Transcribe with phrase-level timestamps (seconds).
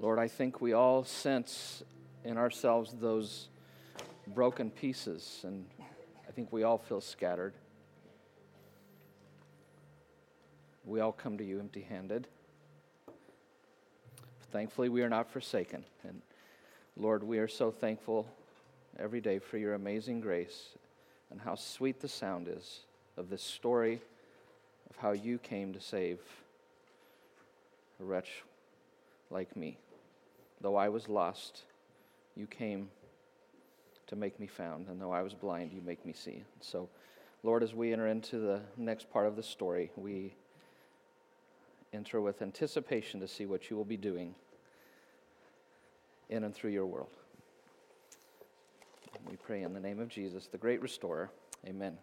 [0.00, 1.82] Lord, I think we all sense
[2.24, 3.48] in ourselves those
[4.26, 5.66] broken pieces, and
[6.26, 7.52] I think we all feel scattered.
[10.86, 12.28] We all come to you empty handed.
[14.50, 15.84] Thankfully, we are not forsaken.
[16.08, 16.22] And
[16.96, 18.26] Lord, we are so thankful
[18.98, 20.70] every day for your amazing grace
[21.30, 22.80] and how sweet the sound is
[23.18, 24.00] of this story
[24.88, 26.20] of how you came to save
[28.00, 28.42] a wretch
[29.30, 29.76] like me.
[30.60, 31.62] Though I was lost,
[32.36, 32.90] you came
[34.06, 36.42] to make me found, and though I was blind, you make me see.
[36.60, 36.88] So,
[37.42, 40.34] Lord, as we enter into the next part of the story, we
[41.92, 44.34] enter with anticipation to see what you will be doing
[46.28, 47.10] in and through your world.
[49.28, 51.30] We pray in the name of Jesus, the great restorer.
[51.66, 51.96] Amen.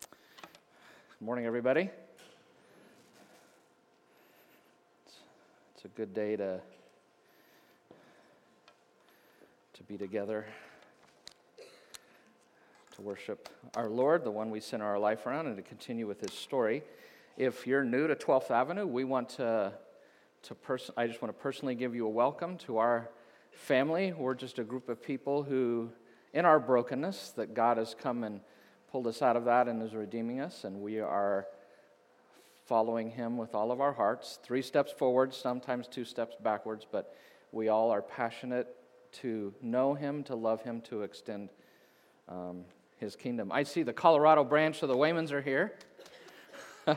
[0.00, 1.90] Good morning, everybody.
[5.84, 6.60] It's a good day to,
[9.72, 10.46] to be together,
[12.94, 16.20] to worship our Lord, the one we center our life around, and to continue with
[16.20, 16.84] his story.
[17.36, 19.72] If you're new to 12th Avenue, we want to,
[20.44, 23.10] to pers- I just want to personally give you a welcome to our
[23.50, 24.12] family.
[24.12, 25.90] We're just a group of people who,
[26.32, 28.40] in our brokenness, that God has come and
[28.92, 31.48] pulled us out of that and is redeeming us, and we are
[32.66, 34.38] following Him with all of our hearts.
[34.42, 37.14] Three steps forward, sometimes two steps backwards, but
[37.50, 38.76] we all are passionate
[39.12, 41.50] to know Him, to love Him, to extend
[42.28, 42.64] um,
[42.96, 43.50] His kingdom.
[43.52, 45.74] I see the Colorado branch of the Waymans are here.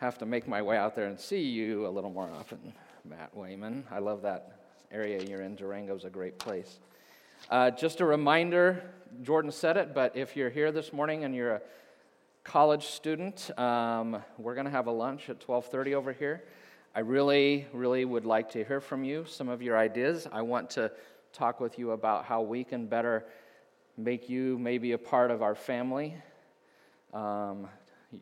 [0.00, 2.72] Have to make my way out there and see you a little more often,
[3.04, 3.84] Matt Wayman.
[3.90, 4.60] I love that
[4.92, 5.56] area you're in.
[5.56, 6.78] Durango's a great place.
[7.50, 8.82] Uh, just a reminder,
[9.22, 11.60] Jordan said it, but if you're here this morning and you're a
[12.44, 16.44] college student, um, we're going to have a lunch at 12:30 over here.
[16.94, 20.28] I really, really would like to hear from you, some of your ideas.
[20.30, 20.92] I want to
[21.32, 23.26] talk with you about how we can better
[23.96, 26.14] make you maybe a part of our family.
[27.12, 27.66] Um,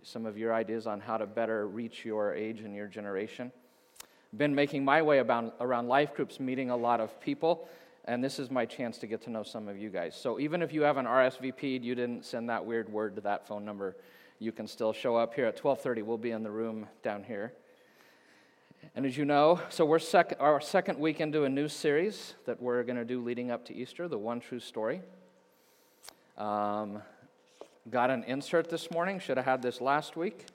[0.02, 3.52] some of your ideas on how to better reach your age and your generation
[4.36, 7.68] been making my way about, around life groups, meeting a lot of people,
[8.04, 10.16] and this is my chance to get to know some of you guys.
[10.16, 13.46] So even if you have an RSVP'd, you didn't send that weird word to that
[13.46, 13.96] phone number,
[14.38, 16.02] you can still show up here at 12:30.
[16.02, 17.52] We'll be in the room down here.
[18.96, 22.60] And as you know, so we're sec- our second week into a new series that
[22.60, 25.00] we're going to do leading up to Easter, the One True Story.
[26.36, 27.00] Um,
[27.88, 29.20] got an insert this morning.
[29.20, 30.46] Should have had this last week.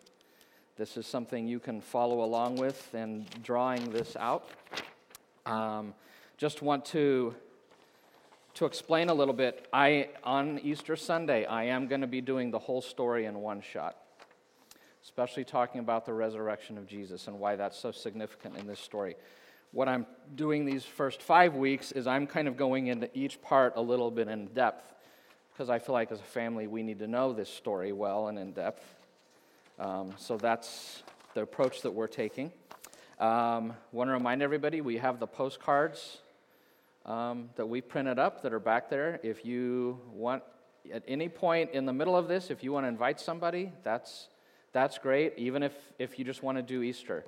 [0.75, 4.49] This is something you can follow along with in drawing this out.
[5.45, 5.93] Um,
[6.37, 7.35] just want to
[8.53, 9.67] to explain a little bit.
[9.73, 13.61] I on Easter Sunday, I am going to be doing the whole story in one
[13.61, 13.97] shot,
[15.03, 19.15] especially talking about the resurrection of Jesus and why that's so significant in this story.
[19.71, 20.05] What I'm
[20.35, 24.09] doing these first five weeks is I'm kind of going into each part a little
[24.09, 24.93] bit in depth
[25.53, 28.37] because I feel like as a family we need to know this story well and
[28.37, 28.83] in depth.
[29.79, 31.01] Um, so that's
[31.33, 32.51] the approach that we're taking.
[33.19, 36.19] Um, Want to remind everybody we have the postcards
[37.07, 39.19] um, that we printed up that are back there.
[39.23, 40.43] If you want,
[40.91, 44.27] at any point in the middle of this, if you want to invite somebody, that's,
[44.73, 47.25] that's great, even if, if you just want to do Easter.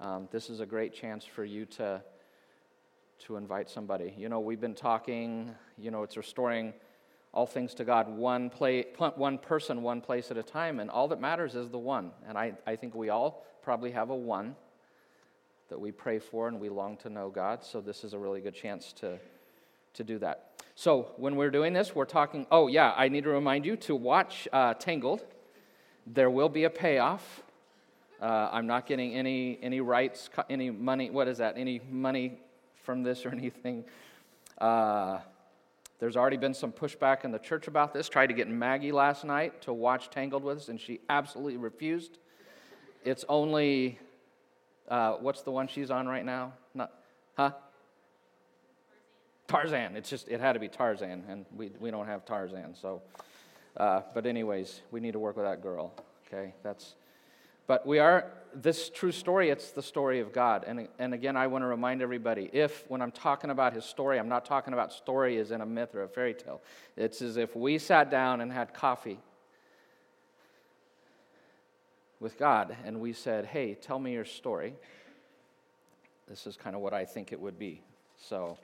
[0.00, 2.02] Um, this is a great chance for you to,
[3.26, 4.14] to invite somebody.
[4.16, 6.72] You know, we've been talking, you know, it's restoring
[7.32, 11.06] all things to God, one, play, one person, one place at a time, and all
[11.08, 12.10] that matters is the one.
[12.26, 14.56] And I, I think we all probably have a one
[15.70, 18.40] that we pray for and we long to know God, so this is a really
[18.40, 19.18] good chance to,
[19.94, 20.62] to do that.
[20.74, 23.96] So when we're doing this, we're talking, oh, yeah, I need to remind you to
[23.96, 25.24] watch uh, Tangled.
[26.06, 27.42] There will be a payoff.
[28.20, 32.38] Uh, I'm not getting any, any rights, any money, what is that, any money
[32.82, 33.84] from this or anything.
[34.58, 35.20] Uh,
[36.00, 38.08] there's already been some pushback in the church about this.
[38.08, 42.18] Tried to get Maggie last night to watch Tangled with us, and she absolutely refused.
[43.04, 43.98] It's only,
[44.90, 46.52] uh, what's the one she's on right now?
[46.74, 46.92] Not,
[47.34, 47.52] huh?
[49.48, 49.96] Tarzan.
[49.96, 52.74] It's just, it had to be Tarzan, and we, we don't have Tarzan.
[52.74, 53.02] So,
[53.76, 55.94] uh, but anyways, we need to work with that girl.
[56.26, 56.94] Okay, that's
[57.70, 60.64] but we are, this true story, it's the story of God.
[60.66, 64.18] And, and again, I want to remind everybody if, when I'm talking about his story,
[64.18, 66.60] I'm not talking about story as in a myth or a fairy tale.
[66.96, 69.20] It's as if we sat down and had coffee
[72.20, 74.74] with God and we said, hey, tell me your story.
[76.28, 77.82] This is kind of what I think it would be.
[78.18, 78.56] So,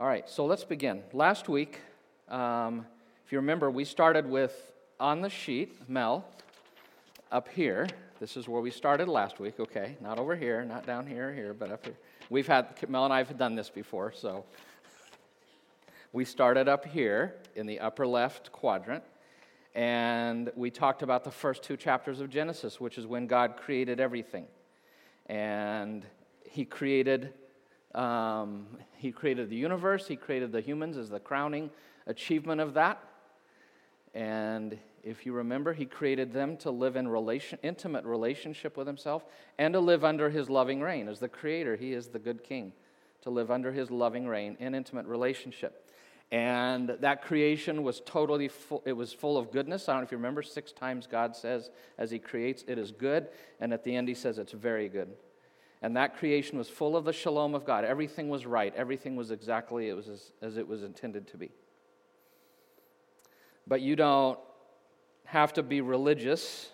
[0.00, 1.02] all right, so let's begin.
[1.12, 1.80] Last week,
[2.28, 2.86] um,
[3.24, 6.24] if you remember, we started with on the sheet, Mel
[7.30, 7.86] up here.
[8.18, 9.96] This is where we started last week, okay?
[10.00, 11.96] Not over here, not down here here, but up here.
[12.30, 14.44] We've had, Mel and I have done this before, so.
[16.14, 19.02] We started up here in the upper left quadrant,
[19.74, 24.00] and we talked about the first two chapters of Genesis, which is when God created
[24.00, 24.46] everything.
[25.26, 26.04] And
[26.44, 27.32] He created.
[27.94, 28.66] Um,
[28.96, 31.70] he created the universe, he created the humans as the crowning
[32.06, 33.02] achievement of that.
[34.14, 39.24] And if you remember, he created them to live in relation, intimate relationship with himself
[39.58, 41.08] and to live under his loving reign.
[41.08, 42.72] As the creator, he is the good king,
[43.22, 45.81] to live under his loving reign in intimate relationship.
[46.32, 49.86] And that creation was totally full, it was full of goodness.
[49.86, 52.90] I don't know if you remember, six times God says, as he creates, it is
[52.90, 53.28] good.
[53.60, 55.10] And at the end, he says, it's very good.
[55.82, 57.84] And that creation was full of the shalom of God.
[57.84, 61.50] Everything was right, everything was exactly it was as, as it was intended to be.
[63.66, 64.38] But you don't
[65.26, 66.70] have to be religious,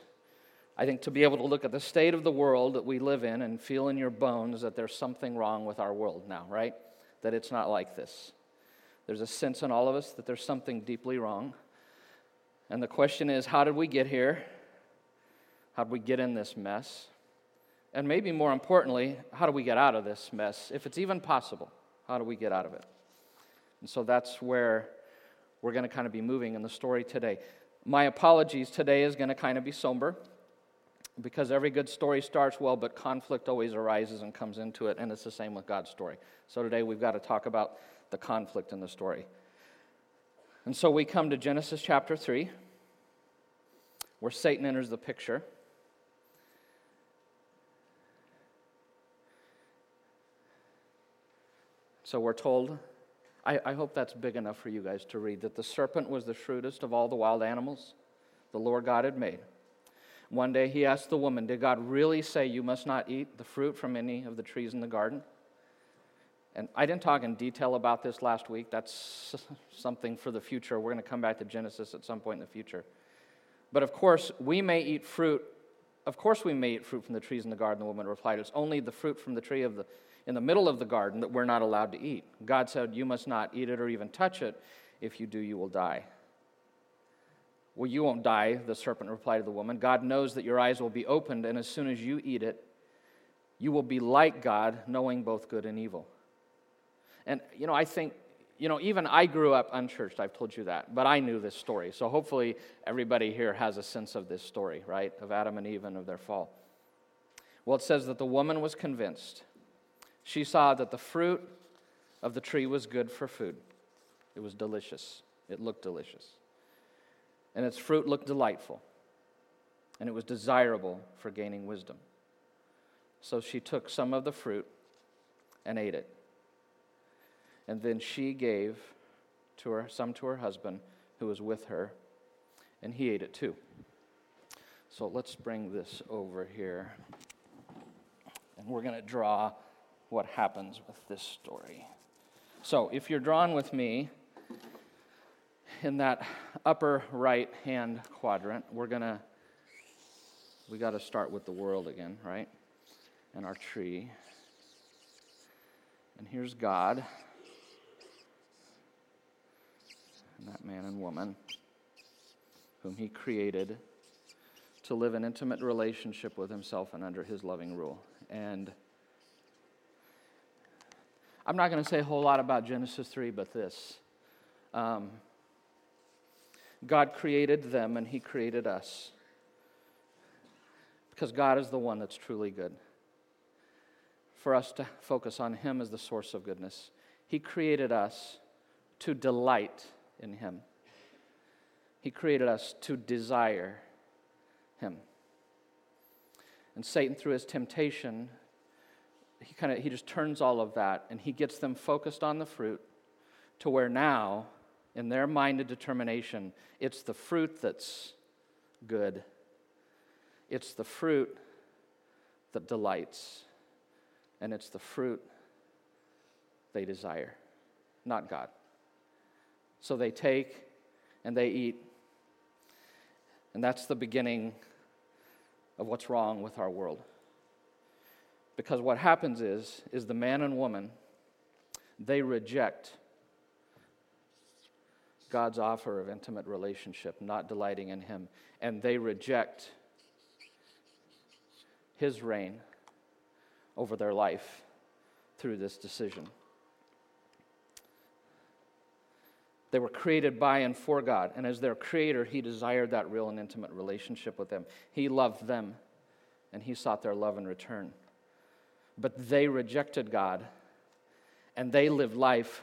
[0.77, 3.01] I think, to be able to look at the state of the world that we
[3.01, 6.47] live in and feel in your bones that there's something wrong with our world now,
[6.49, 6.75] right?
[7.23, 8.33] That it's not like this.
[9.09, 11.55] There's a sense in all of us that there's something deeply wrong.
[12.69, 14.45] And the question is how did we get here?
[15.73, 17.07] How did we get in this mess?
[17.95, 20.71] And maybe more importantly, how do we get out of this mess?
[20.75, 21.73] If it's even possible,
[22.07, 22.85] how do we get out of it?
[23.81, 24.91] And so that's where
[25.63, 27.39] we're going to kind of be moving in the story today.
[27.87, 30.17] My apologies today is going to kind of be somber
[31.23, 35.11] because every good story starts well, but conflict always arises and comes into it, and
[35.11, 36.19] it's the same with God's story.
[36.47, 37.79] So today we've got to talk about
[38.11, 39.27] the conflict in the story.
[40.65, 42.51] And so we come to Genesis chapter 3,
[44.21, 45.43] where Satan enters the picture.
[52.05, 52.79] So we're told
[53.49, 56.27] I, I hope that's big enough for you guys to read that the serpent was
[56.27, 57.95] the shrewdest of all the wild animals
[58.53, 59.39] the Lord God had made.
[60.29, 63.45] One day he asked the woman, Did God really say you must not eat the
[63.45, 65.23] fruit from any of the trees in the garden?
[66.57, 68.71] And I didn't talk in detail about this last week.
[68.71, 69.37] That's
[69.71, 70.81] something for the future.
[70.81, 72.85] We're going to come back to Genesis at some point in the future.
[73.73, 75.43] But of course, we may eat fruit.
[76.07, 78.39] Of course, we may eat fruit from the trees in the garden, the woman replied.
[78.39, 79.85] It's only the fruit from the tree of the
[80.29, 82.23] in the middle of the garden that we're not allowed to eat.
[82.45, 84.61] God said, You must not eat it or even touch it.
[85.01, 86.05] If you do, you will die.
[87.75, 89.79] Well, you won't die, the serpent replied to the woman.
[89.79, 92.63] God knows that your eyes will be opened, and as soon as you eat it,
[93.59, 96.07] you will be like God, knowing both good and evil.
[97.29, 98.15] And, you know, I think,
[98.59, 101.55] you know, even I grew up unchurched, I've told you that, but I knew this
[101.55, 101.93] story.
[101.93, 105.13] So hopefully everybody here has a sense of this story, right?
[105.21, 106.51] Of Adam and Eve and of their fall.
[107.65, 109.45] Well, it says that the woman was convinced
[110.29, 111.41] she saw that the fruit
[112.23, 113.57] of the tree was good for food.
[114.37, 115.23] It was delicious.
[115.49, 116.27] It looked delicious.
[117.55, 118.83] And its fruit looked delightful.
[119.99, 121.97] And it was desirable for gaining wisdom.
[123.23, 124.67] So she took some of the fruit
[125.65, 126.15] and ate it.
[127.69, 128.77] And then she gave
[129.59, 130.81] to her, some to her husband
[131.21, 131.93] who was with her,
[132.83, 133.55] and he ate it too.
[134.91, 136.95] So let's bring this over here.
[138.57, 139.53] And we're going to draw
[140.09, 141.87] what happens with this story.
[142.63, 144.09] So, if you're drawn with me
[145.83, 146.27] in that
[146.67, 149.21] upper right hand quadrant, we're going to,
[150.69, 152.49] we got to start with the world again, right?
[153.37, 154.11] And our tree.
[156.19, 157.05] And here's God
[160.39, 161.37] and that man and woman
[162.83, 163.77] whom he created
[164.85, 168.01] to live an intimate relationship with himself and under his loving rule.
[168.31, 168.71] And
[171.47, 173.97] I'm not going to say a whole lot about Genesis 3, but this.
[174.75, 175.11] Um,
[176.87, 179.13] God created them and He created us.
[181.11, 182.73] Because God is the one that's truly good.
[184.37, 186.91] For us to focus on Him as the source of goodness.
[187.27, 188.39] He created us
[189.01, 189.87] to delight
[190.21, 190.61] in Him,
[192.01, 193.79] He created us to desire
[194.81, 194.97] Him.
[196.75, 198.29] And Satan, through his temptation,
[199.41, 202.39] he kind of he just turns all of that and he gets them focused on
[202.39, 202.81] the fruit
[203.61, 204.47] to where now
[204.95, 208.13] in their mind and determination it's the fruit that's
[208.87, 209.23] good.
[210.49, 211.37] It's the fruit
[212.53, 213.43] that delights
[214.41, 215.23] and it's the fruit
[216.73, 217.35] they desire
[218.05, 218.49] not god
[219.81, 220.65] so they take
[221.25, 221.77] and they eat
[223.55, 224.53] and that's the beginning
[225.79, 227.03] of what's wrong with our world
[228.59, 230.91] because what happens is, is the man and woman,
[231.97, 232.93] they reject
[235.31, 238.29] God's offer of intimate relationship, not delighting in Him.
[238.61, 239.71] And they reject
[241.95, 242.61] his reign
[243.77, 244.63] over their life
[245.39, 246.27] through this decision.
[249.71, 253.29] They were created by and for God, and as their creator, he desired that real
[253.29, 254.65] and intimate relationship with them.
[254.93, 255.75] He loved them,
[256.53, 257.93] and he sought their love in return.
[258.97, 260.45] But they rejected God,
[261.55, 262.63] and they lived life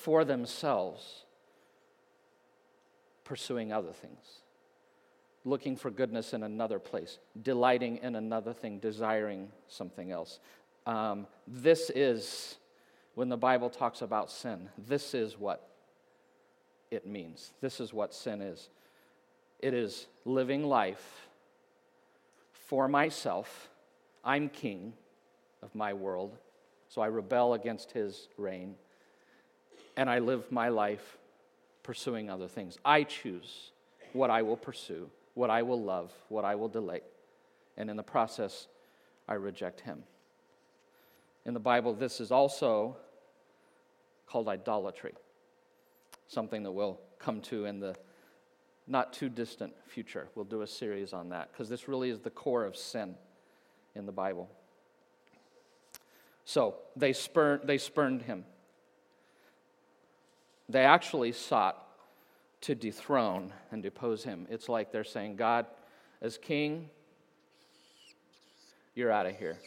[0.00, 1.24] for themselves,
[3.24, 4.40] pursuing other things,
[5.46, 10.38] looking for goodness in another place, delighting in another thing, desiring something else.
[10.86, 12.56] Um, this is,
[13.14, 15.69] when the Bible talks about sin, this is what
[16.90, 17.52] it means.
[17.60, 18.68] This is what sin is
[19.60, 21.28] it is living life
[22.52, 23.68] for myself.
[24.24, 24.94] I'm king
[25.62, 26.36] of my world,
[26.88, 28.74] so I rebel against his reign,
[29.96, 31.18] and I live my life
[31.82, 32.78] pursuing other things.
[32.84, 33.72] I choose
[34.12, 37.04] what I will pursue, what I will love, what I will delight,
[37.76, 38.66] and in the process,
[39.28, 40.02] I reject him.
[41.44, 42.96] In the Bible, this is also
[44.26, 45.14] called idolatry,
[46.30, 47.94] something that we'll come to in the
[48.86, 50.28] not too distant future.
[50.34, 53.16] We'll do a series on that because this really is the core of sin
[53.94, 54.48] in the Bible.
[56.44, 58.44] So they spurned, they spurned him.
[60.68, 61.84] They actually sought
[62.62, 64.46] to dethrone and depose him.
[64.50, 65.66] It's like they're saying, God,
[66.22, 66.90] as king,
[68.94, 69.58] you're out of here.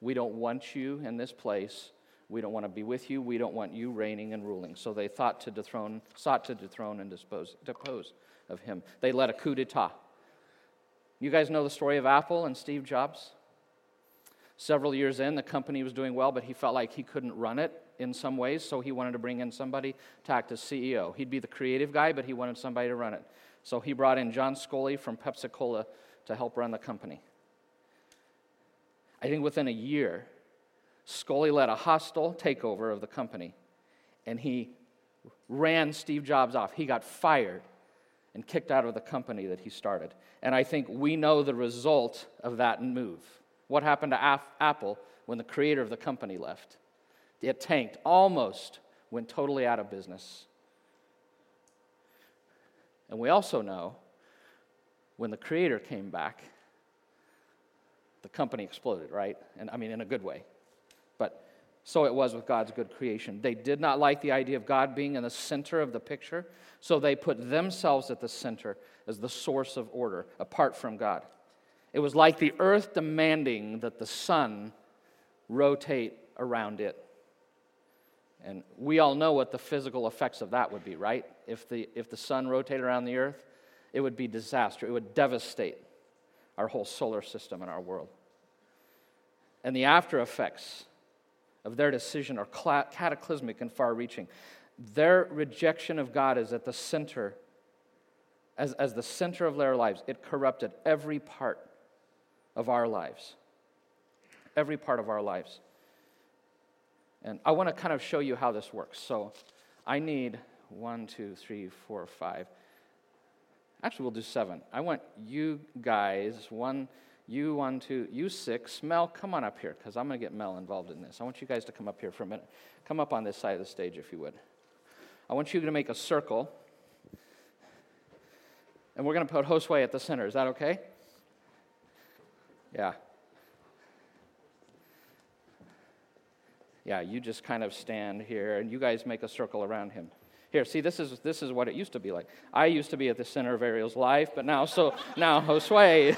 [0.00, 1.90] We don't want you in this place.
[2.28, 3.22] We don't want to be with you.
[3.22, 4.76] We don't want you reigning and ruling.
[4.76, 8.12] So they thought to dethrone, sought to dethrone and dispose, depose
[8.48, 8.82] of him.
[9.00, 9.92] They led a coup d'etat.
[11.20, 13.30] You guys know the story of Apple and Steve Jobs?
[14.56, 17.58] Several years in, the company was doing well, but he felt like he couldn't run
[17.58, 19.94] it in some ways, so he wanted to bring in somebody
[20.24, 21.14] to act as CEO.
[21.16, 23.22] He'd be the creative guy, but he wanted somebody to run it.
[23.62, 25.86] So he brought in John Sculley from Pepsi Cola
[26.26, 27.20] to help run the company.
[29.22, 30.26] I think within a year,
[31.08, 33.54] Sculley led a hostile takeover of the company,
[34.26, 34.70] and he
[35.48, 36.74] ran Steve Jobs off.
[36.74, 37.62] He got fired
[38.34, 40.12] and kicked out of the company that he started.
[40.42, 43.20] And I think we know the result of that move.
[43.68, 46.76] What happened to Apple when the creator of the company left?
[47.40, 50.44] It tanked, almost went totally out of business.
[53.08, 53.96] And we also know
[55.16, 56.42] when the creator came back,
[58.20, 59.38] the company exploded, right?
[59.58, 60.44] And I mean, in a good way.
[61.88, 63.40] So it was with God's good creation.
[63.40, 66.44] They did not like the idea of God being in the center of the picture,
[66.82, 68.76] so they put themselves at the center
[69.06, 71.22] as the source of order, apart from God.
[71.94, 74.74] It was like the earth demanding that the sun
[75.48, 77.02] rotate around it.
[78.44, 81.24] And we all know what the physical effects of that would be, right?
[81.46, 83.42] If the, if the sun rotated around the earth,
[83.94, 84.86] it would be disaster.
[84.86, 85.78] It would devastate
[86.58, 88.08] our whole solar system and our world.
[89.64, 90.84] And the after effects
[91.68, 92.46] of their decision are
[92.90, 94.26] cataclysmic and far reaching.
[94.94, 97.34] Their rejection of God is at the center,
[98.56, 100.02] as, as the center of their lives.
[100.06, 101.60] It corrupted every part
[102.56, 103.34] of our lives.
[104.56, 105.60] Every part of our lives.
[107.22, 108.98] And I want to kind of show you how this works.
[108.98, 109.34] So
[109.86, 110.38] I need
[110.70, 112.46] one, two, three, four, five.
[113.82, 114.62] Actually, we'll do seven.
[114.72, 116.88] I want you guys, one,
[117.28, 118.82] you one, two, you six.
[118.82, 121.18] Mel, come on up here because I'm going to get Mel involved in this.
[121.20, 122.48] I want you guys to come up here for a minute.
[122.86, 124.32] Come up on this side of the stage if you would.
[125.28, 126.50] I want you to make a circle.
[128.96, 130.26] And we're going to put Josue at the center.
[130.26, 130.80] Is that okay?
[132.74, 132.94] Yeah.
[136.86, 140.10] Yeah, you just kind of stand here and you guys make a circle around him.
[140.50, 142.26] Here, see, this is, this is what it used to be like.
[142.54, 146.16] I used to be at the center of Ariel's life, but now, so now Josue.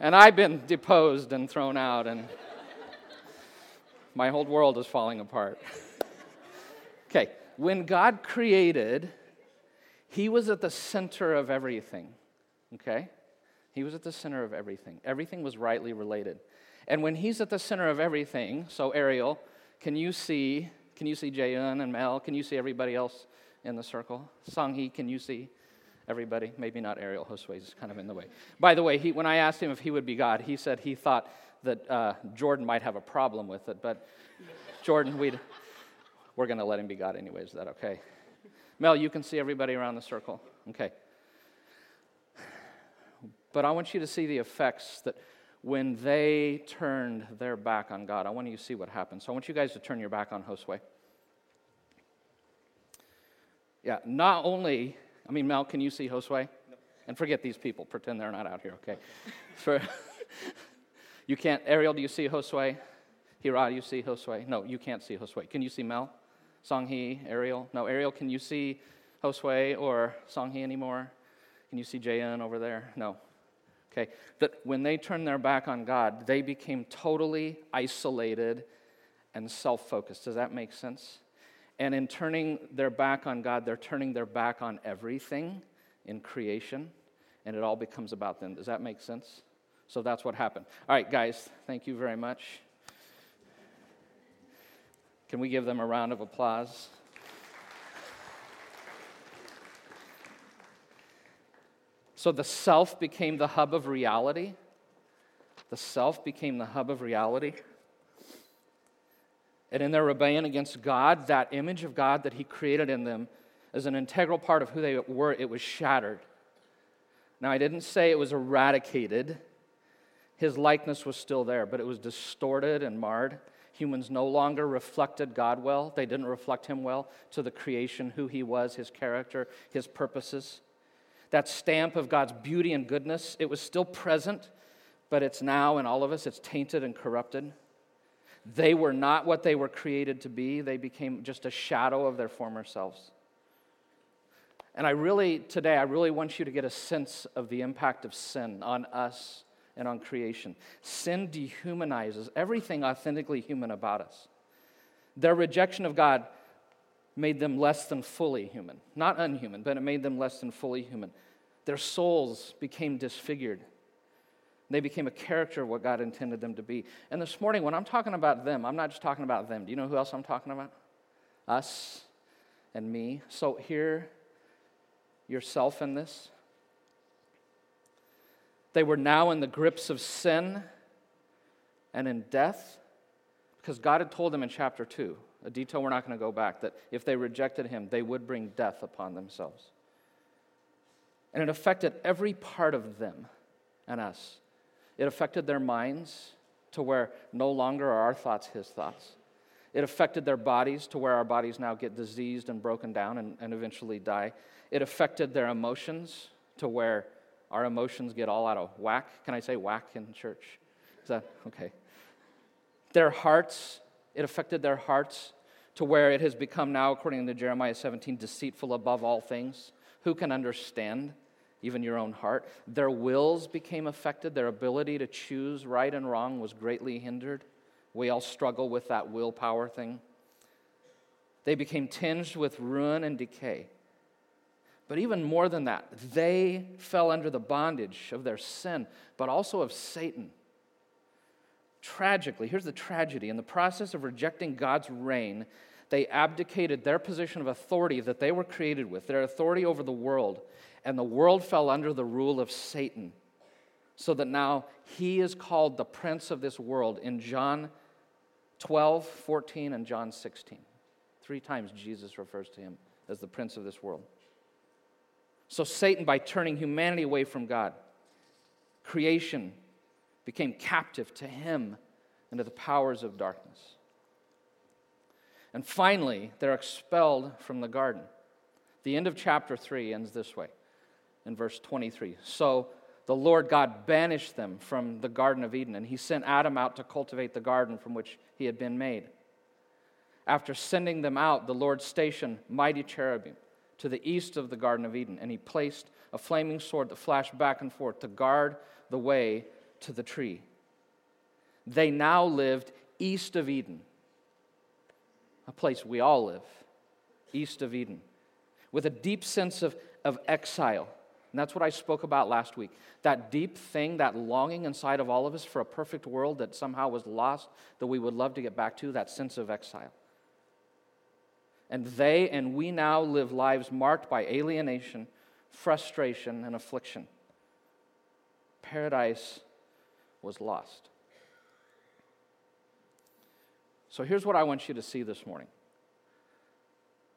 [0.00, 2.28] And I've been deposed and thrown out, and
[4.14, 5.58] my whole world is falling apart.
[7.10, 9.10] okay, when God created,
[10.08, 12.14] He was at the center of everything.
[12.74, 13.08] Okay?
[13.72, 15.00] He was at the center of everything.
[15.04, 16.40] Everything was rightly related.
[16.86, 19.38] And when He's at the center of everything, so Ariel,
[19.80, 22.18] can you see can you see Jaeun and Mel?
[22.18, 23.26] Can you see everybody else
[23.62, 24.28] in the circle?
[24.50, 25.48] Sanghi, can you see
[26.08, 26.52] everybody?
[26.58, 27.24] Maybe not Ariel.
[27.24, 28.24] Josue's kind of in the way.
[28.58, 30.80] By the way, he, when I asked him if he would be God, he said
[30.80, 31.30] he thought
[31.64, 33.82] that uh, Jordan might have a problem with it.
[33.82, 34.08] But
[34.82, 35.38] Jordan, we'd,
[36.36, 37.42] we're going to let him be God anyway.
[37.42, 38.00] Is that okay?
[38.78, 40.40] Mel, you can see everybody around the circle.
[40.70, 40.92] Okay.
[43.52, 45.16] But I want you to see the effects that
[45.62, 48.26] when they turned their back on God.
[48.26, 49.22] I want you to see what happened.
[49.22, 50.80] So I want you guys to turn your back on Josue.
[53.82, 54.96] Yeah, not only,
[55.28, 56.48] I mean, Mel, can you see Josue?
[57.06, 58.98] And forget these people, pretend they're not out here, okay?
[59.56, 59.80] For,
[61.26, 62.76] you can't, Ariel, do you see Josue?
[63.40, 64.46] Hira, do you see Josue?
[64.46, 65.48] No, you can't see Josue.
[65.48, 66.10] Can you see Mel?
[66.68, 67.68] Songhee, Ariel?
[67.72, 68.80] No, Ariel, can you see
[69.22, 71.10] Josue or Songhee anymore?
[71.70, 72.92] Can you see Jayan over there?
[72.96, 73.16] No.
[73.92, 74.10] Okay.
[74.40, 78.64] That when they turned their back on God, they became totally isolated
[79.34, 80.24] and self focused.
[80.24, 81.18] Does that make sense?
[81.78, 85.62] And in turning their back on God, they're turning their back on everything
[86.06, 86.90] in creation,
[87.46, 88.54] and it all becomes about them.
[88.54, 89.42] Does that make sense?
[89.86, 90.66] So that's what happened.
[90.88, 92.60] All right, guys, thank you very much.
[95.28, 96.88] Can we give them a round of applause?
[102.16, 104.54] So the self became the hub of reality.
[105.70, 107.52] The self became the hub of reality.
[109.70, 113.28] And in their rebellion against God, that image of God that He created in them
[113.74, 116.20] as an integral part of who they were, it was shattered.
[117.40, 119.38] Now, I didn't say it was eradicated,
[120.36, 123.38] His likeness was still there, but it was distorted and marred.
[123.72, 128.26] Humans no longer reflected God well, they didn't reflect Him well to the creation, who
[128.26, 130.60] He was, His character, His purposes.
[131.30, 134.48] That stamp of God's beauty and goodness, it was still present,
[135.10, 137.52] but it's now in all of us, it's tainted and corrupted.
[138.54, 142.16] They were not what they were created to be, they became just a shadow of
[142.16, 143.10] their former selves.
[144.74, 148.04] And I really, today, I really want you to get a sense of the impact
[148.04, 149.42] of sin on us
[149.76, 150.54] and on creation.
[150.82, 154.28] Sin dehumanizes everything authentically human about us.
[155.16, 156.26] Their rejection of God
[157.16, 158.80] made them less than fully human.
[158.94, 161.10] Not unhuman, but it made them less than fully human.
[161.64, 163.60] Their souls became disfigured.
[164.70, 166.84] They became a character of what God intended them to be.
[167.10, 169.64] And this morning, when I'm talking about them, I'm not just talking about them.
[169.64, 170.72] Do you know who else I'm talking about?
[171.46, 172.02] Us
[172.74, 173.22] and me.
[173.28, 174.08] So, hear
[175.26, 176.28] yourself in this.
[178.74, 180.62] They were now in the grips of sin
[181.94, 182.76] and in death
[183.68, 186.32] because God had told them in chapter 2, a detail we're not going to go
[186.32, 189.62] back, that if they rejected Him, they would bring death upon themselves.
[191.34, 193.26] And it affected every part of them
[193.86, 194.38] and us.
[194.98, 196.32] It affected their minds
[196.72, 199.12] to where no longer are our thoughts his thoughts.
[199.72, 203.36] It affected their bodies to where our bodies now get diseased and broken down and,
[203.40, 204.32] and eventually die.
[204.70, 207.06] It affected their emotions to where
[207.50, 209.24] our emotions get all out of whack.
[209.24, 210.58] Can I say whack in church?
[211.02, 211.72] Is that okay?
[212.92, 213.80] Their hearts,
[214.14, 215.32] it affected their hearts
[215.76, 219.72] to where it has become now, according to Jeremiah 17, deceitful above all things.
[220.02, 221.12] Who can understand?
[221.62, 222.46] Even your own heart.
[222.66, 227.44] Their wills became affected, their ability to choose right and wrong was greatly hindered.
[227.94, 230.00] We all struggle with that willpower thing.
[231.44, 233.66] They became tinged with ruin and decay.
[234.86, 239.60] But even more than that, they fell under the bondage of their sin, but also
[239.60, 240.30] of Satan.
[241.82, 245.46] Tragically, here's the tragedy in the process of rejecting God's reign,
[245.90, 249.92] they abdicated their position of authority that they were created with, their authority over the
[249.92, 250.40] world,
[250.88, 253.12] and the world fell under the rule of Satan.
[253.96, 254.64] So that now
[254.96, 257.68] he is called the prince of this world in John
[258.60, 260.58] 12, 14, and John 16.
[261.20, 264.00] Three times Jesus refers to him as the prince of this world.
[265.48, 267.74] So Satan, by turning humanity away from God,
[268.82, 269.52] creation
[270.24, 271.76] became captive to him
[272.30, 273.74] and to the powers of darkness.
[275.52, 278.04] And finally, they're expelled from the garden.
[278.84, 280.48] The end of chapter 3 ends this way
[281.26, 282.16] in verse 23.
[282.22, 282.68] So
[283.06, 286.76] the Lord God banished them from the Garden of Eden, and he sent Adam out
[286.76, 289.04] to cultivate the garden from which he had been made.
[290.26, 293.34] After sending them out, the Lord stationed mighty cherubim
[293.78, 296.98] to the east of the Garden of Eden, and he placed a flaming sword that
[296.98, 298.56] flashed back and forth to guard
[298.90, 299.46] the way
[299.80, 300.42] to the tree.
[301.66, 303.80] They now lived east of Eden,
[305.46, 306.42] a place we all live,
[307.32, 308.02] east of Eden,
[308.70, 310.88] with a deep sense of, of exile
[311.32, 312.70] and that's what I spoke about last week.
[313.02, 316.54] That deep thing, that longing inside of all of us for a perfect world that
[316.54, 317.48] somehow was lost,
[317.80, 319.92] that we would love to get back to, that sense of exile.
[321.68, 325.06] And they and we now live lives marked by alienation,
[325.50, 327.06] frustration, and affliction.
[328.62, 329.40] Paradise
[330.22, 330.88] was lost.
[333.90, 335.48] So here's what I want you to see this morning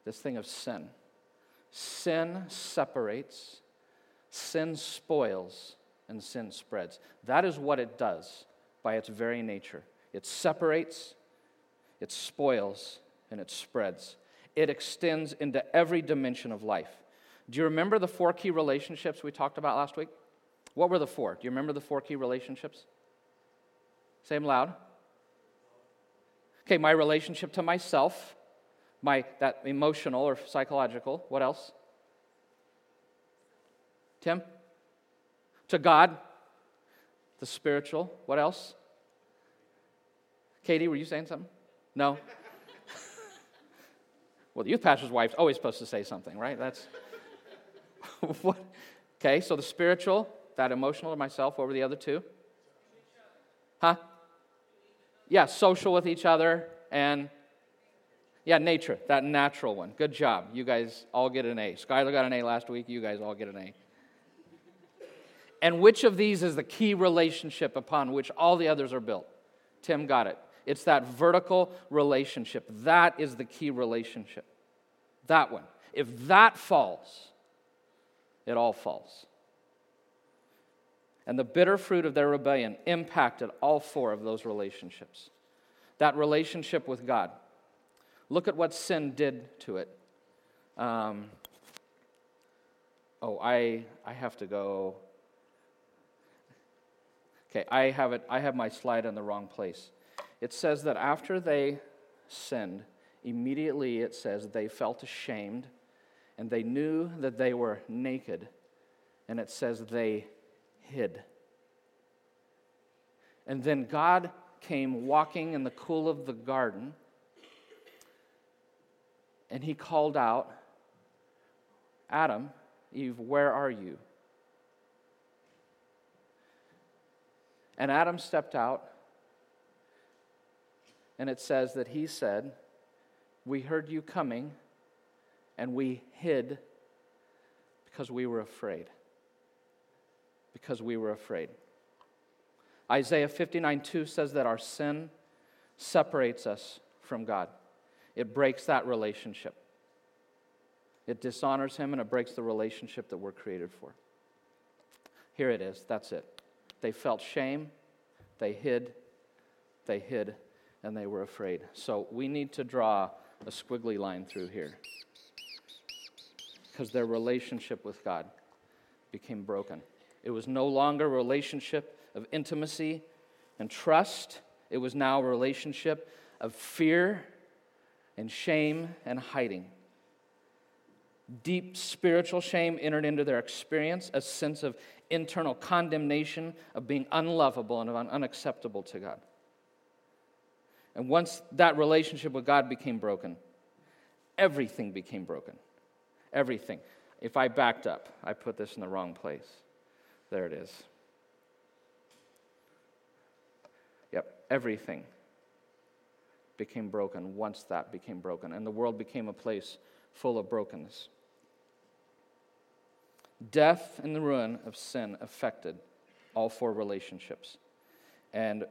[0.04, 0.88] this thing of sin.
[1.70, 3.61] Sin separates
[4.32, 5.76] sin spoils
[6.08, 6.98] and sin spreads.
[7.24, 8.46] That is what it does
[8.82, 9.84] by its very nature.
[10.14, 11.14] It separates,
[12.00, 12.98] it spoils,
[13.30, 14.16] and it spreads.
[14.56, 16.88] It extends into every dimension of life.
[17.50, 20.08] Do you remember the four key relationships we talked about last week?
[20.74, 21.34] What were the four?
[21.34, 22.86] Do you remember the four key relationships?
[24.22, 24.72] Say them loud.
[26.66, 28.34] Okay, my relationship to myself,
[29.02, 31.26] my that emotional or psychological.
[31.28, 31.72] What else?
[34.22, 34.40] Tim?
[35.68, 36.16] To God,
[37.40, 38.14] the spiritual.
[38.26, 38.74] What else?
[40.64, 41.48] Katie, were you saying something?
[41.94, 42.16] No?
[44.54, 46.58] well, the youth pastor's wife's always supposed to say something, right?
[46.58, 46.86] That's
[48.42, 48.56] what?
[49.20, 51.58] Okay, so the spiritual, that emotional to myself.
[51.58, 52.22] What were the other two?
[53.80, 53.96] Huh?
[55.28, 57.28] Yeah, social with each other and
[58.44, 59.92] yeah, nature, that natural one.
[59.96, 60.46] Good job.
[60.52, 61.72] You guys all get an A.
[61.74, 62.88] Skylar got an A last week.
[62.88, 63.74] You guys all get an A.
[65.62, 69.26] And which of these is the key relationship upon which all the others are built?
[69.80, 70.36] Tim got it.
[70.66, 72.64] It's that vertical relationship.
[72.68, 74.44] That is the key relationship.
[75.28, 75.62] That one.
[75.92, 77.28] If that falls,
[78.44, 79.26] it all falls.
[81.26, 85.30] And the bitter fruit of their rebellion impacted all four of those relationships.
[85.98, 87.30] That relationship with God.
[88.28, 89.88] Look at what sin did to it.
[90.76, 91.26] Um,
[93.20, 94.96] oh, I, I have to go.
[97.54, 99.90] Okay, I have, it, I have my slide in the wrong place.
[100.40, 101.80] It says that after they
[102.26, 102.82] sinned,
[103.24, 105.66] immediately it says they felt ashamed
[106.38, 108.48] and they knew that they were naked.
[109.28, 110.28] And it says they
[110.80, 111.22] hid.
[113.46, 114.30] And then God
[114.62, 116.94] came walking in the cool of the garden
[119.50, 120.50] and he called out,
[122.08, 122.48] Adam,
[122.94, 123.98] Eve, where are you?
[127.82, 128.84] And Adam stepped out,
[131.18, 132.52] and it says that he said,
[133.44, 134.52] We heard you coming,
[135.58, 136.58] and we hid
[137.84, 138.86] because we were afraid.
[140.52, 141.48] Because we were afraid.
[142.88, 145.10] Isaiah 59 2 says that our sin
[145.76, 147.48] separates us from God,
[148.14, 149.56] it breaks that relationship.
[151.08, 153.92] It dishonors Him and it breaks the relationship that we're created for.
[155.34, 155.84] Here it is.
[155.88, 156.41] That's it.
[156.82, 157.70] They felt shame,
[158.38, 158.92] they hid,
[159.86, 160.34] they hid,
[160.82, 161.62] and they were afraid.
[161.72, 163.10] So we need to draw
[163.46, 164.76] a squiggly line through here
[166.70, 168.26] because their relationship with God
[169.12, 169.82] became broken.
[170.24, 173.02] It was no longer a relationship of intimacy
[173.58, 174.40] and trust,
[174.70, 177.24] it was now a relationship of fear
[178.16, 179.66] and shame and hiding.
[181.44, 184.76] Deep spiritual shame entered into their experience, a sense of
[185.12, 189.20] internal condemnation of being unlovable and unacceptable to God.
[190.94, 193.36] And once that relationship with God became broken,
[194.38, 195.54] everything became broken.
[196.32, 196.80] Everything.
[197.20, 199.46] If I backed up, I put this in the wrong place.
[200.30, 200.70] There it is.
[204.12, 205.04] Yep, everything
[206.56, 209.78] became broken once that became broken, and the world became a place
[210.14, 211.08] full of brokenness.
[213.50, 215.76] Death and the ruin of sin affected
[216.34, 217.56] all four relationships.
[218.32, 218.64] And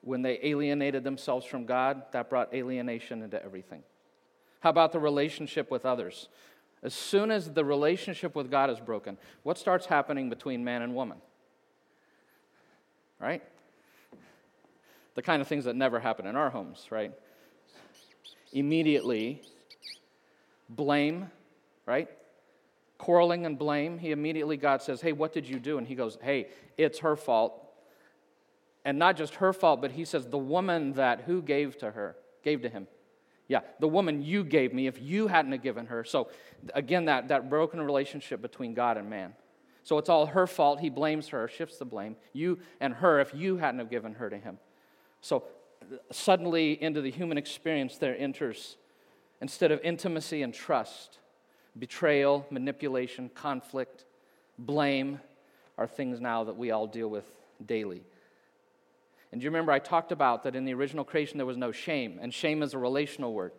[0.00, 3.82] when they alienated themselves from God, that brought alienation into everything.
[4.60, 6.28] How about the relationship with others?
[6.82, 10.94] As soon as the relationship with God is broken, what starts happening between man and
[10.94, 11.18] woman?
[13.20, 13.42] Right?
[15.14, 17.12] The kind of things that never happen in our homes, right?
[18.52, 19.42] Immediately,
[20.68, 21.30] blame,
[21.86, 22.08] right?
[22.98, 25.78] Quarreling and blame, he immediately, God says, Hey, what did you do?
[25.78, 27.62] And he goes, Hey, it's her fault.
[28.84, 32.16] And not just her fault, but he says, The woman that who gave to her,
[32.42, 32.86] gave to him.
[33.48, 36.02] Yeah, the woman you gave me, if you hadn't have given her.
[36.04, 36.28] So
[36.74, 39.34] again, that, that broken relationship between God and man.
[39.84, 40.80] So it's all her fault.
[40.80, 42.16] He blames her, shifts the blame.
[42.32, 44.58] You and her, if you hadn't have given her to him.
[45.20, 45.44] So
[46.10, 48.78] suddenly into the human experience there enters,
[49.40, 51.20] instead of intimacy and trust,
[51.78, 54.04] betrayal, manipulation, conflict,
[54.58, 55.20] blame
[55.78, 57.30] are things now that we all deal with
[57.64, 58.02] daily.
[59.32, 61.72] And do you remember I talked about that in the original creation there was no
[61.72, 63.52] shame, and shame is a relational word.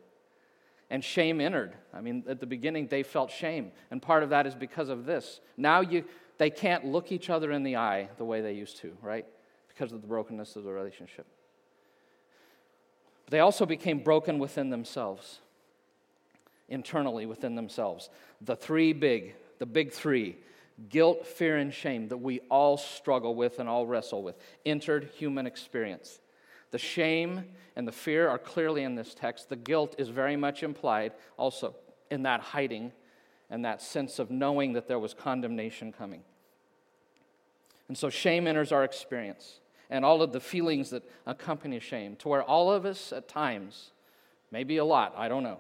[0.90, 1.74] And shame entered.
[1.94, 5.06] I mean, at the beginning they felt shame, and part of that is because of
[5.06, 5.42] this.
[5.58, 6.06] Now you
[6.38, 9.26] they can't look each other in the eye the way they used to, right?
[9.68, 11.26] Because of the brokenness of the relationship.
[13.26, 15.40] But they also became broken within themselves
[16.70, 18.10] internally within themselves.
[18.42, 20.38] The three big, the big three
[20.90, 25.48] guilt, fear, and shame that we all struggle with and all wrestle with entered human
[25.48, 26.20] experience.
[26.72, 29.50] The shame and the fear are clearly in this text.
[29.50, 31.76] The guilt is very much implied also
[32.12, 32.92] in that hiding
[33.50, 36.22] and that sense of knowing that there was condemnation coming.
[37.88, 42.28] And so shame enters our experience and all of the feelings that accompany shame, to
[42.28, 43.92] where all of us at times,
[44.52, 45.60] maybe a lot, I don't know,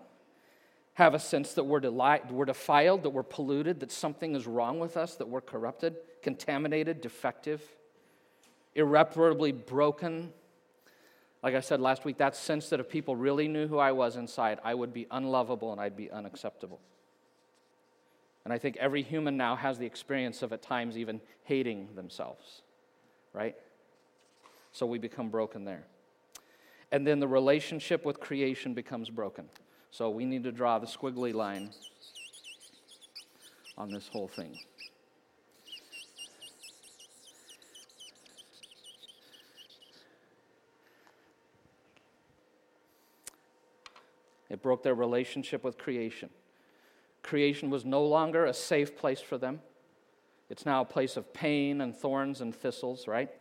[0.97, 4.79] have a sense that we're, deli- we're defiled, that we're polluted, that something is wrong
[4.79, 7.62] with us, that we're corrupted, contaminated, defective,
[8.73, 10.33] irreparably broken.
[11.43, 14.15] Like I said last week, that sense that if people really knew who I was
[14.15, 16.79] inside, I would be unlovable and I'd be unacceptable.
[18.43, 22.63] And I think every human now has the experience of at times even hating themselves,
[23.33, 23.55] right?
[24.71, 25.83] So we become broken there.
[26.91, 29.47] And then the relationship with creation becomes broken.
[29.97, 31.71] So we need to draw the squiggly line
[33.79, 34.60] on this whole thing.
[44.51, 46.29] It broke their relationship with creation.
[47.23, 49.62] Creation was no longer a safe place for them.
[50.47, 53.31] It's now a place of pain and thorns and thistles, right?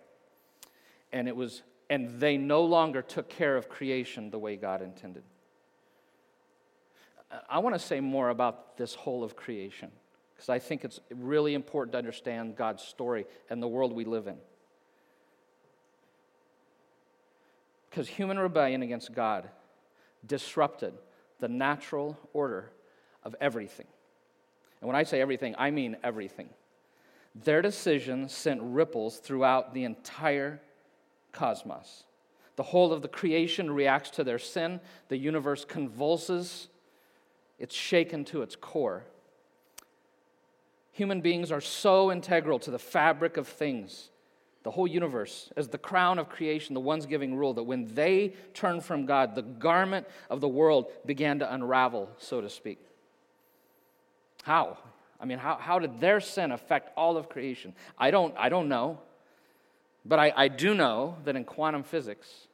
[1.12, 5.22] and it was and they no longer took care of creation the way God intended.
[7.48, 9.90] I want to say more about this whole of creation
[10.34, 14.26] because I think it's really important to understand God's story and the world we live
[14.26, 14.36] in.
[17.88, 19.48] Because human rebellion against God
[20.26, 20.92] disrupted
[21.40, 22.70] the natural order
[23.24, 23.86] of everything.
[24.80, 26.50] And when I say everything, I mean everything.
[27.34, 30.60] Their decision sent ripples throughout the entire
[31.32, 32.04] cosmos.
[32.56, 34.80] The whole of the creation reacts to their sin.
[35.08, 36.68] The universe convulses,
[37.58, 39.04] it's shaken to its core.
[40.92, 44.10] Human beings are so integral to the fabric of things,
[44.62, 48.34] the whole universe, as the crown of creation, the ones giving rule, that when they
[48.54, 52.78] turned from God, the garment of the world began to unravel, so to speak.
[54.42, 54.78] How?
[55.20, 57.74] I mean, how, how did their sin affect all of creation?
[57.98, 59.00] I don't, I don't know.
[60.04, 62.46] But I, I do know that in quantum physics,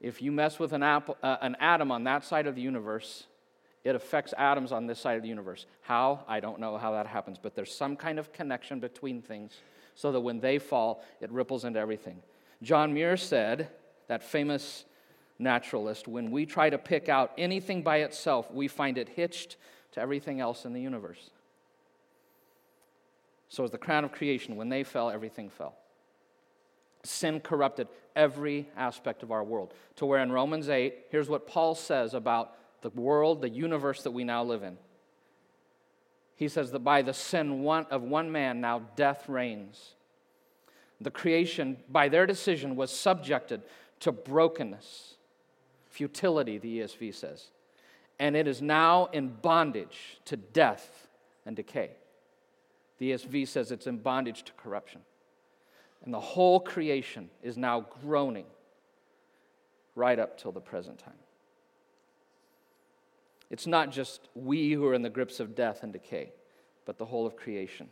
[0.00, 3.26] if you mess with an, uh, an atom on that side of the universe,
[3.84, 5.66] it affects atoms on this side of the universe.
[5.82, 6.24] How?
[6.28, 9.60] I don't know how that happens, but there's some kind of connection between things
[9.94, 12.22] so that when they fall, it ripples into everything.
[12.62, 13.68] John Muir said,
[14.08, 14.84] that famous
[15.38, 19.56] naturalist, when we try to pick out anything by itself, we find it hitched
[19.92, 21.30] to everything else in the universe.
[23.48, 25.74] So, as the crown of creation, when they fell, everything fell.
[27.04, 29.72] Sin corrupted every aspect of our world.
[29.96, 34.10] To where in Romans 8, here's what Paul says about the world, the universe that
[34.10, 34.78] we now live in.
[36.36, 39.94] He says that by the sin one, of one man, now death reigns.
[41.00, 43.62] The creation, by their decision, was subjected
[44.00, 45.14] to brokenness,
[45.90, 47.48] futility, the ESV says.
[48.20, 51.08] And it is now in bondage to death
[51.44, 51.90] and decay.
[52.98, 55.00] The ESV says it's in bondage to corruption.
[56.04, 58.46] And the whole creation is now groaning
[59.94, 61.14] right up till the present time.
[63.50, 66.32] It's not just we who are in the grips of death and decay,
[66.84, 67.88] but the whole of creation.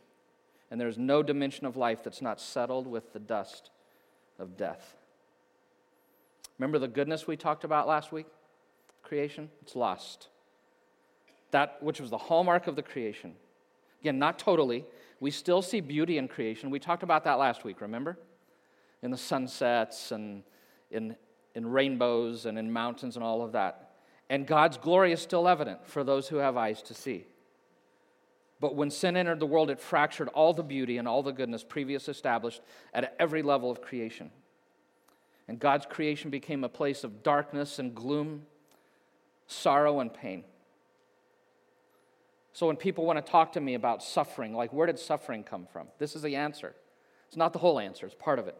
[0.70, 3.70] And there's no dimension of life that's not settled with the dust
[4.38, 4.96] of death.
[6.58, 8.26] Remember the goodness we talked about last week?
[9.02, 9.50] Creation?
[9.62, 10.28] It's lost.
[11.52, 13.34] That which was the hallmark of the creation.
[14.00, 14.84] Again, not totally,
[15.20, 16.70] we still see beauty in creation.
[16.70, 18.18] We talked about that last week, remember?
[19.02, 20.42] In the sunsets and
[20.90, 21.16] in,
[21.54, 23.85] in rainbows and in mountains and all of that.
[24.28, 27.26] And God's glory is still evident for those who have eyes to see.
[28.58, 31.62] But when sin entered the world, it fractured all the beauty and all the goodness
[31.62, 32.62] previous established
[32.94, 34.30] at every level of creation.
[35.46, 38.42] And God's creation became a place of darkness and gloom,
[39.46, 40.42] sorrow and pain.
[42.52, 45.66] So when people want to talk to me about suffering, like where did suffering come
[45.70, 45.88] from?
[45.98, 46.74] This is the answer.
[47.28, 48.56] It's not the whole answer, it's part of it.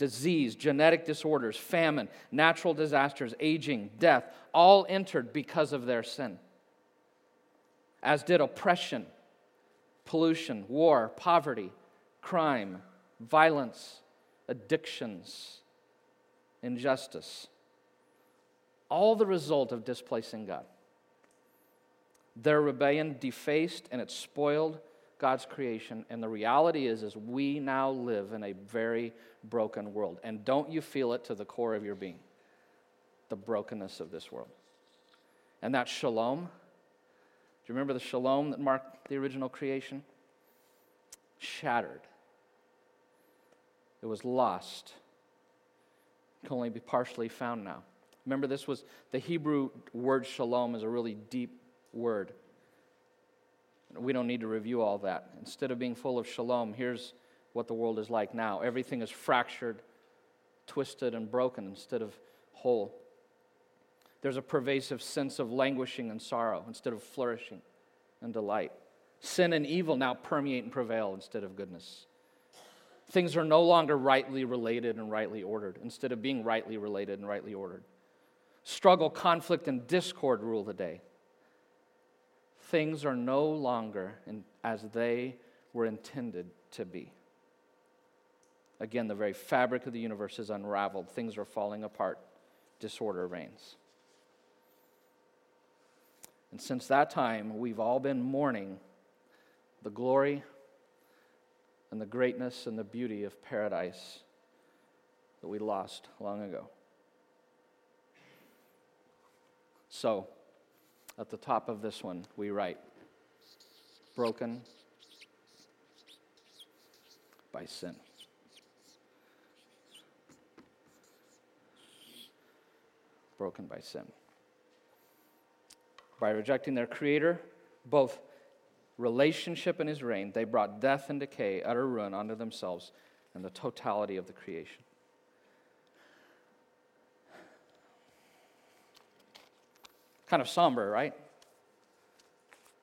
[0.00, 6.38] Disease, genetic disorders, famine, natural disasters, aging, death, all entered because of their sin.
[8.02, 9.04] As did oppression,
[10.06, 11.70] pollution, war, poverty,
[12.22, 12.80] crime,
[13.20, 14.00] violence,
[14.48, 15.58] addictions,
[16.62, 17.48] injustice.
[18.88, 20.64] All the result of displacing God.
[22.36, 24.78] Their rebellion defaced and it spoiled
[25.20, 26.04] God's creation.
[26.10, 29.12] And the reality is, is we now live in a very
[29.44, 30.18] broken world.
[30.24, 32.18] And don't you feel it to the core of your being?
[33.28, 34.48] The brokenness of this world.
[35.62, 36.46] And that shalom, do
[37.66, 40.02] you remember the shalom that marked the original creation?
[41.38, 42.00] Shattered.
[44.02, 44.94] It was lost.
[46.42, 47.82] It can only be partially found now.
[48.24, 51.60] Remember, this was the Hebrew word shalom is a really deep
[51.92, 52.32] word.
[53.98, 55.30] We don't need to review all that.
[55.40, 57.14] Instead of being full of shalom, here's
[57.52, 59.82] what the world is like now everything is fractured,
[60.66, 62.14] twisted, and broken instead of
[62.52, 62.94] whole.
[64.22, 67.62] There's a pervasive sense of languishing and sorrow instead of flourishing
[68.20, 68.72] and delight.
[69.20, 72.06] Sin and evil now permeate and prevail instead of goodness.
[73.10, 77.26] Things are no longer rightly related and rightly ordered instead of being rightly related and
[77.26, 77.82] rightly ordered.
[78.62, 81.00] Struggle, conflict, and discord rule the day.
[82.70, 85.34] Things are no longer in, as they
[85.72, 87.12] were intended to be.
[88.78, 91.08] Again, the very fabric of the universe is unraveled.
[91.10, 92.20] Things are falling apart.
[92.78, 93.74] Disorder reigns.
[96.52, 98.78] And since that time, we've all been mourning
[99.82, 100.44] the glory
[101.90, 104.20] and the greatness and the beauty of paradise
[105.40, 106.68] that we lost long ago.
[109.88, 110.28] So,
[111.20, 112.78] at the top of this one, we write,
[114.16, 114.62] broken
[117.52, 117.94] by sin.
[123.36, 124.04] Broken by sin.
[126.18, 127.38] By rejecting their Creator,
[127.84, 128.18] both
[128.96, 132.92] relationship and His reign, they brought death and decay, utter ruin onto themselves
[133.34, 134.82] and the totality of the creation.
[140.30, 141.12] Kind of somber, right?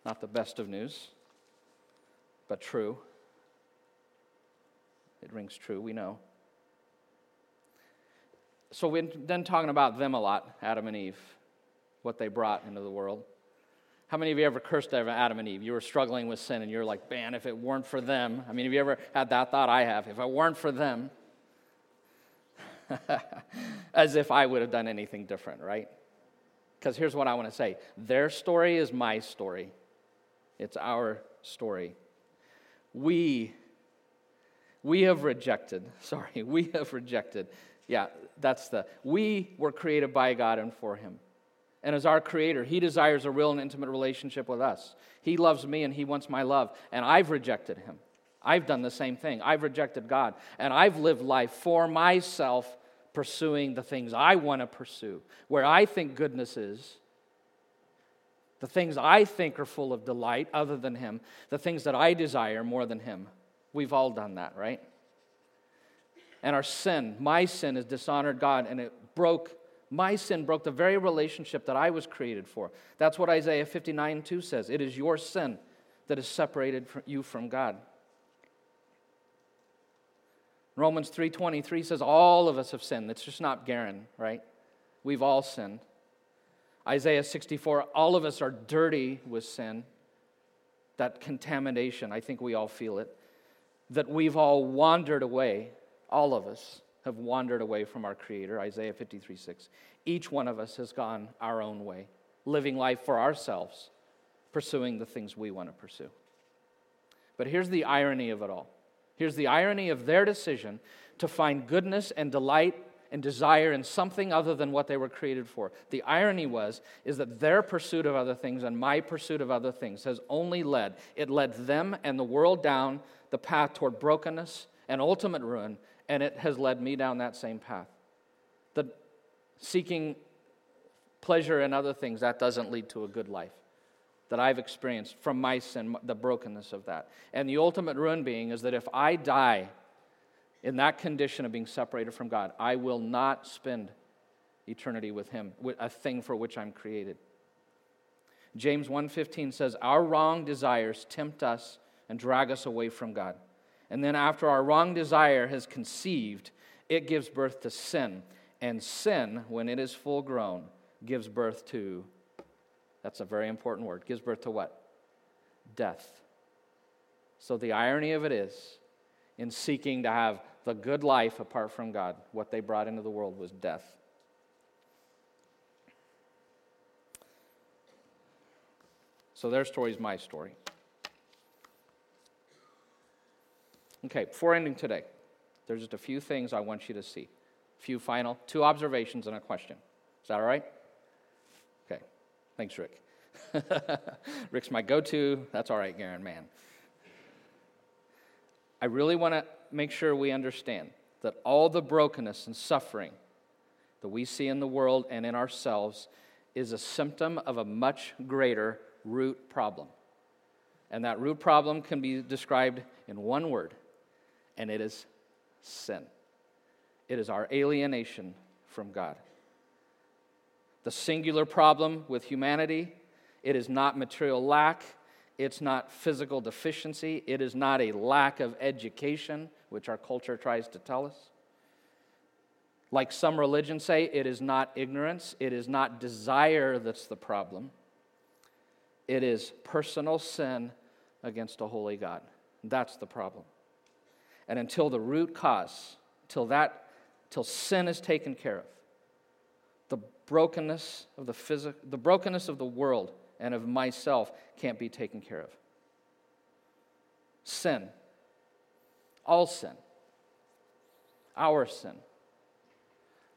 [0.05, 1.07] Not the best of news,
[2.49, 2.97] but true.
[5.23, 6.19] It rings true, we know.
[8.71, 11.15] So we're then talking about them a lot, Adam and Eve,
[12.01, 13.23] what they brought into the world.
[14.09, 15.63] How many of you ever cursed Adam and Eve?
[15.63, 18.43] You were struggling with sin and you're like, man, if it weren't for them.
[18.49, 19.69] I mean, have you ever had that thought?
[19.69, 20.07] I have.
[20.07, 21.11] If it weren't for them,
[23.93, 25.87] as if I would have done anything different, right?
[26.79, 29.71] Because here's what I want to say their story is my story,
[30.59, 31.95] it's our story.
[32.93, 33.53] We,
[34.83, 37.47] we have rejected, sorry, we have rejected.
[37.87, 38.07] Yeah,
[38.39, 41.19] that's the, we were created by God and for Him.
[41.83, 44.95] And as our creator, He desires a real and intimate relationship with us.
[45.21, 46.75] He loves me and He wants my love.
[46.91, 47.97] And I've rejected Him.
[48.41, 49.41] I've done the same thing.
[49.41, 50.33] I've rejected God.
[50.59, 52.77] And I've lived life for myself
[53.17, 56.97] pursuing the things I want to pursue, where I think goodness is,
[58.59, 62.13] the things I think are full of delight other than Him, the things that I
[62.13, 63.25] desire more than Him.
[63.73, 64.79] We've all done that, right?
[66.43, 69.49] And our sin, my sin, has dishonored God and it broke,
[69.89, 72.69] my sin broke the very relationship that I was created for.
[72.99, 74.69] That's what Isaiah 59 2 says.
[74.69, 75.57] It is your sin
[76.07, 77.77] that has separated you from God.
[80.77, 83.09] Romans 3:23 says all of us have sinned.
[83.09, 84.43] It's just not Garen, right?
[85.03, 85.79] We've all sinned.
[86.87, 89.83] Isaiah 64, all of us are dirty with sin.
[90.97, 93.13] That contamination, I think we all feel it.
[93.89, 95.71] That we've all wandered away.
[96.09, 99.69] All of us have wandered away from our Creator, Isaiah 53 6.
[100.05, 102.07] Each one of us has gone our own way,
[102.45, 103.89] living life for ourselves,
[104.53, 106.11] pursuing the things we want to pursue.
[107.35, 108.67] But here's the irony of it all
[109.17, 110.79] Here's the irony of their decision
[111.17, 112.75] to find goodness and delight
[113.11, 115.71] and desire in something other than what they were created for.
[115.89, 119.71] The irony was is that their pursuit of other things and my pursuit of other
[119.71, 122.99] things has only led it led them and the world down
[123.29, 125.77] the path toward brokenness and ultimate ruin
[126.09, 127.87] and it has led me down that same path.
[128.73, 128.91] The
[129.59, 130.15] seeking
[131.21, 133.51] pleasure in other things that doesn't lead to a good life
[134.29, 137.09] that I've experienced from my sin, the brokenness of that.
[137.33, 139.69] And the ultimate ruin being is that if I die
[140.63, 143.91] in that condition of being separated from God, I will not spend
[144.67, 147.17] eternity with him, a thing for which I'm created.
[148.55, 153.35] James 1:15 says, "Our wrong desires tempt us and drag us away from God.
[153.89, 156.51] And then after our wrong desire has conceived,
[156.89, 158.23] it gives birth to sin.
[158.61, 160.65] And sin, when it is full grown,
[161.05, 162.05] gives birth to
[163.03, 164.03] that's a very important word.
[164.05, 164.81] Gives birth to what?
[165.75, 166.07] Death.
[167.39, 168.79] So the irony of it is,
[169.37, 173.09] in seeking to have the good life apart from God, what they brought into the
[173.09, 173.83] world was death.
[179.33, 180.55] So their story is my story.
[184.05, 185.03] Okay, before ending today,
[185.67, 187.29] there's just a few things I want you to see.
[187.79, 189.75] A few final, two observations and a question.
[190.23, 190.63] Is that all right?
[192.57, 192.99] Thanks, Rick.
[194.51, 195.45] Rick's my go to.
[195.51, 196.45] That's all right, Garen, man.
[198.81, 200.89] I really want to make sure we understand
[201.21, 203.11] that all the brokenness and suffering
[204.01, 206.07] that we see in the world and in ourselves
[206.55, 209.87] is a symptom of a much greater root problem.
[210.89, 213.75] And that root problem can be described in one word,
[214.57, 215.05] and it is
[215.61, 216.03] sin.
[217.07, 218.33] It is our alienation
[218.65, 219.15] from God.
[220.87, 222.93] The singular problem with humanity,
[223.43, 224.83] it is not material lack,
[225.37, 230.69] it's not physical deficiency, it is not a lack of education, which our culture tries
[230.69, 231.17] to tell us.
[232.89, 237.69] Like some religions say, it is not ignorance, it is not desire that's the problem.
[239.09, 240.71] It is personal sin
[241.21, 242.21] against a holy God.
[242.63, 243.43] That's the problem.
[244.47, 245.97] And until the root cause,
[246.29, 246.87] till that,
[247.29, 248.65] till sin is taken care of,
[250.27, 255.21] brokenness of the physic, the brokenness of the world and of myself can't be taken
[255.21, 255.49] care of.
[257.43, 257.87] Sin,
[259.25, 259.71] all sin,
[261.35, 261.95] our sin,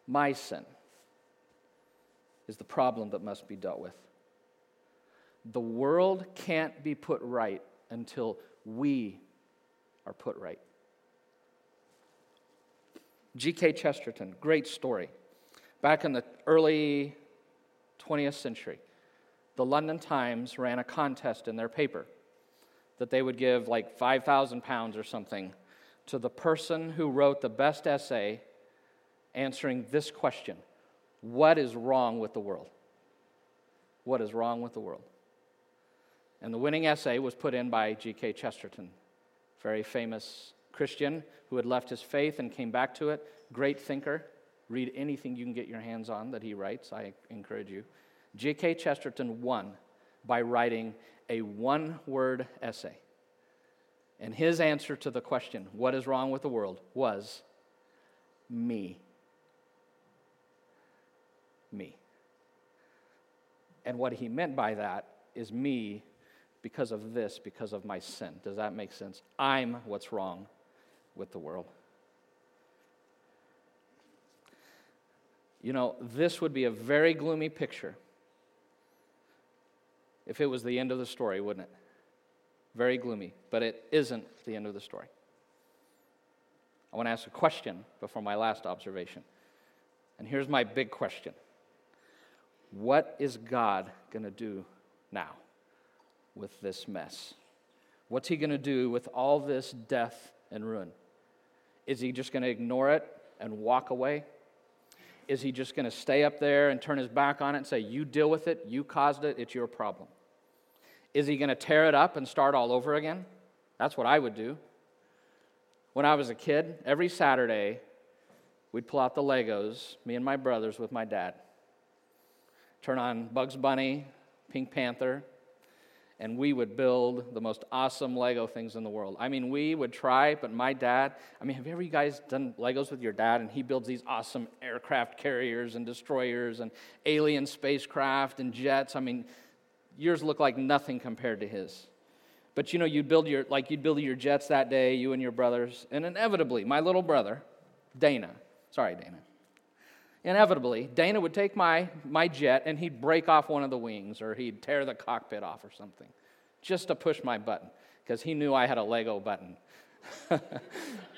[0.06, 0.64] my sin,
[2.48, 3.94] is the problem that must be dealt with.
[5.52, 9.20] The world can't be put right until we
[10.04, 10.58] are put right.
[13.36, 13.74] G.K.
[13.74, 15.08] Chesterton, great story.
[15.82, 17.16] Back in the early
[18.06, 18.78] 20th century,
[19.56, 22.06] the London Times ran a contest in their paper
[22.98, 25.52] that they would give like 5,000 pounds or something
[26.06, 28.40] to the person who wrote the best essay
[29.34, 30.56] answering this question
[31.22, 32.68] What is wrong with the world?
[34.04, 35.02] What is wrong with the world?
[36.42, 38.32] And the winning essay was put in by G.K.
[38.32, 38.90] Chesterton,
[39.62, 43.26] very famous Christian who had left his faith and came back to it.
[43.52, 44.24] Great thinker.
[44.70, 46.92] Read anything you can get your hands on that he writes.
[46.92, 47.84] I encourage you.
[48.36, 48.74] G.K.
[48.74, 49.72] Chesterton won
[50.24, 50.94] by writing
[51.28, 52.96] a one word essay.
[54.20, 56.80] And his answer to the question, What is wrong with the world?
[56.94, 57.42] was
[58.48, 59.00] me.
[61.72, 61.96] Me.
[63.84, 66.04] And what he meant by that is me
[66.62, 68.34] because of this, because of my sin.
[68.44, 69.22] Does that make sense?
[69.36, 70.46] I'm what's wrong
[71.16, 71.66] with the world.
[75.62, 77.96] You know, this would be a very gloomy picture
[80.26, 81.76] if it was the end of the story, wouldn't it?
[82.74, 85.06] Very gloomy, but it isn't the end of the story.
[86.92, 89.22] I want to ask a question before my last observation.
[90.18, 91.34] And here's my big question
[92.70, 94.64] What is God going to do
[95.10, 95.30] now?
[96.34, 97.34] with this mess?
[98.08, 100.90] What's he going to do with all this death and ruin?
[101.86, 103.06] Is he just going to ignore it
[103.38, 104.24] and walk away?
[105.30, 107.66] Is he just going to stay up there and turn his back on it and
[107.66, 110.08] say, You deal with it, you caused it, it's your problem?
[111.14, 113.24] Is he going to tear it up and start all over again?
[113.78, 114.58] That's what I would do.
[115.92, 117.78] When I was a kid, every Saturday,
[118.72, 121.34] we'd pull out the Legos, me and my brothers with my dad.
[122.82, 124.08] Turn on Bugs Bunny,
[124.50, 125.22] Pink Panther,
[126.20, 129.16] and we would build the most awesome Lego things in the world.
[129.18, 132.20] I mean, we would try, but my dad, I mean, have you ever you guys
[132.28, 133.40] done Legos with your dad?
[133.40, 136.70] And he builds these awesome aircraft carriers and destroyers and
[137.06, 138.94] alien spacecraft and jets.
[138.94, 139.24] I mean,
[139.96, 141.86] yours look like nothing compared to his.
[142.54, 145.22] But you know, you'd build your like you'd build your jets that day, you and
[145.22, 147.42] your brothers, and inevitably, my little brother,
[147.96, 148.30] Dana,
[148.70, 149.18] sorry, Dana.
[150.22, 154.20] Inevitably, Dana would take my, my jet and he'd break off one of the wings
[154.20, 156.08] or he'd tear the cockpit off or something
[156.60, 157.70] just to push my button
[158.04, 159.56] because he knew I had a Lego button.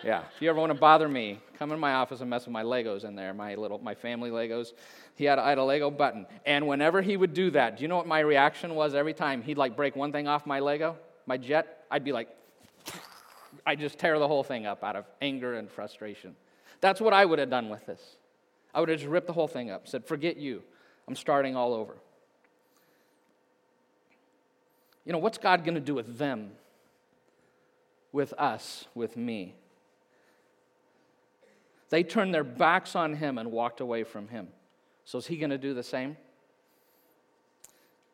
[0.04, 2.52] yeah, if you ever want to bother me, come in my office and mess with
[2.52, 4.72] my Legos in there, my little my family Legos.
[5.14, 7.88] He had, I had a Lego button, and whenever he would do that, do you
[7.88, 10.96] know what my reaction was every time he'd like break one thing off my Lego,
[11.26, 11.84] my jet?
[11.90, 12.28] I'd be like,
[13.66, 16.34] I just tear the whole thing up out of anger and frustration.
[16.80, 18.16] That's what I would have done with this.
[18.74, 20.62] I would have just ripped the whole thing up, said, Forget you.
[21.06, 21.96] I'm starting all over.
[25.04, 26.52] You know, what's God going to do with them?
[28.12, 29.54] With us, with me?
[31.90, 34.48] They turned their backs on Him and walked away from Him.
[35.04, 36.16] So is He going to do the same?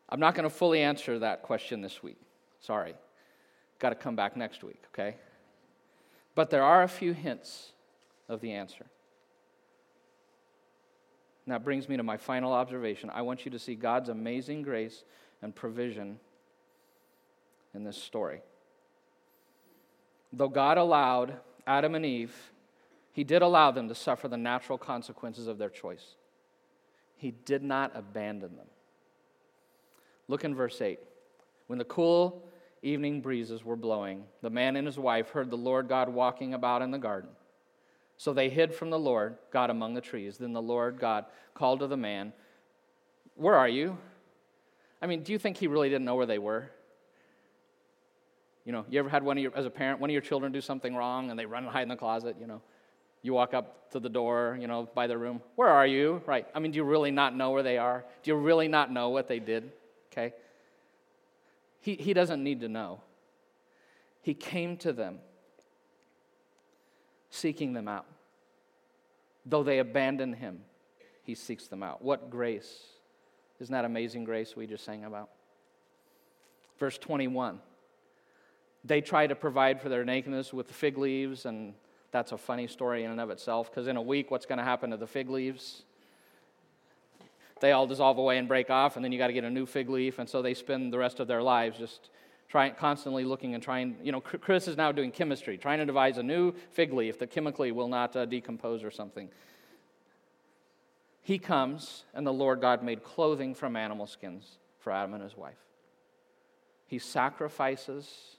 [0.09, 2.16] I'm not going to fully answer that question this week.
[2.61, 2.94] Sorry.
[3.78, 5.16] Got to come back next week, okay?
[6.34, 7.72] But there are a few hints
[8.28, 8.86] of the answer.
[11.49, 13.09] And that brings me to my final observation.
[13.09, 15.03] I want you to see God's amazing grace
[15.40, 16.20] and provision
[17.72, 18.42] in this story.
[20.30, 22.36] Though God allowed Adam and Eve,
[23.14, 26.16] He did allow them to suffer the natural consequences of their choice.
[27.16, 28.68] He did not abandon them.
[30.28, 30.99] Look in verse 8.
[31.66, 32.46] When the cool
[32.82, 36.82] evening breezes were blowing, the man and his wife heard the Lord God walking about
[36.82, 37.30] in the garden.
[38.18, 40.38] So they hid from the Lord God among the trees.
[40.38, 42.32] Then the Lord God called to the man,
[43.36, 43.96] Where are you?
[45.00, 46.70] I mean, do you think he really didn't know where they were?
[48.64, 50.52] You know, you ever had one of your, as a parent, one of your children
[50.52, 52.60] do something wrong and they run and hide in the closet, you know?
[53.22, 55.40] You walk up to the door, you know, by their room.
[55.54, 56.20] Where are you?
[56.26, 56.46] Right.
[56.54, 58.04] I mean, do you really not know where they are?
[58.22, 59.72] Do you really not know what they did?
[60.12, 60.34] Okay.
[61.80, 63.00] He, he doesn't need to know.
[64.22, 65.20] He came to them,
[67.30, 68.06] seeking them out.
[69.44, 70.60] Though they abandon him,
[71.22, 72.02] he seeks them out.
[72.02, 72.86] What grace!
[73.60, 75.30] Isn't that amazing grace we just sang about?
[76.78, 77.60] Verse 21.
[78.84, 81.74] They try to provide for their nakedness with fig leaves, and
[82.12, 84.64] that's a funny story in and of itself because in a week, what's going to
[84.64, 85.82] happen to the fig leaves?
[87.60, 89.66] They all dissolve away and break off, and then you got to get a new
[89.66, 92.10] fig leaf, and so they spend the rest of their lives just
[92.49, 93.96] trying, constantly looking and trying.
[94.03, 97.30] You know, Chris is now doing chemistry, trying to devise a new fig leaf that
[97.30, 99.28] chemically will not uh, decompose or something.
[101.22, 105.36] He comes, and the Lord God made clothing from animal skins for Adam and his
[105.36, 105.59] wife.
[106.86, 108.38] He sacrifices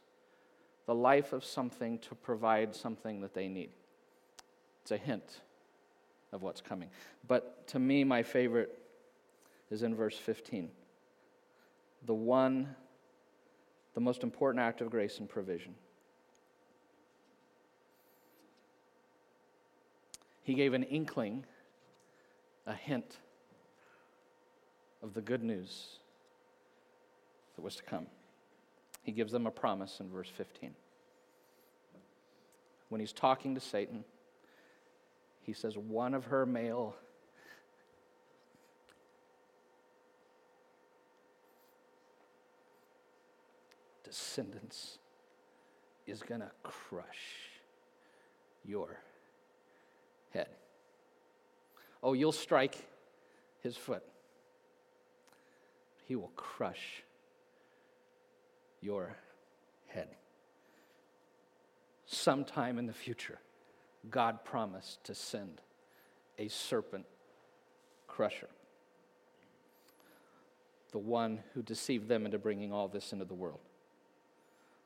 [0.88, 3.70] the life of something to provide something that they need.
[4.82, 5.41] It's a hint
[6.32, 6.89] of what's coming.
[7.28, 8.76] But to me, my favorite
[9.70, 10.70] is in verse 15.
[12.07, 12.76] The one,
[14.00, 15.76] the most important act of grace and provision.
[20.41, 21.43] He gave an inkling,
[22.66, 23.18] a hint
[25.04, 25.97] of the good news
[27.58, 28.08] that was to come.
[29.04, 30.74] He gives them a promise in verse 15.
[32.88, 34.06] When he's talking to Satan,
[35.41, 36.95] he says, One of her male
[44.10, 44.97] descendants
[46.07, 47.49] is going to crush
[48.66, 48.99] your
[50.32, 50.49] head.
[52.01, 52.76] Oh, you'll strike
[53.62, 54.03] his foot.
[56.07, 57.03] He will crush
[58.82, 59.16] your
[59.88, 60.07] head.
[62.07, 63.38] Sometime in the future,
[64.10, 65.62] God promised to send
[66.39, 67.05] a serpent
[68.07, 68.49] crusher,
[70.91, 73.60] the one who deceived them into bringing all this into the world.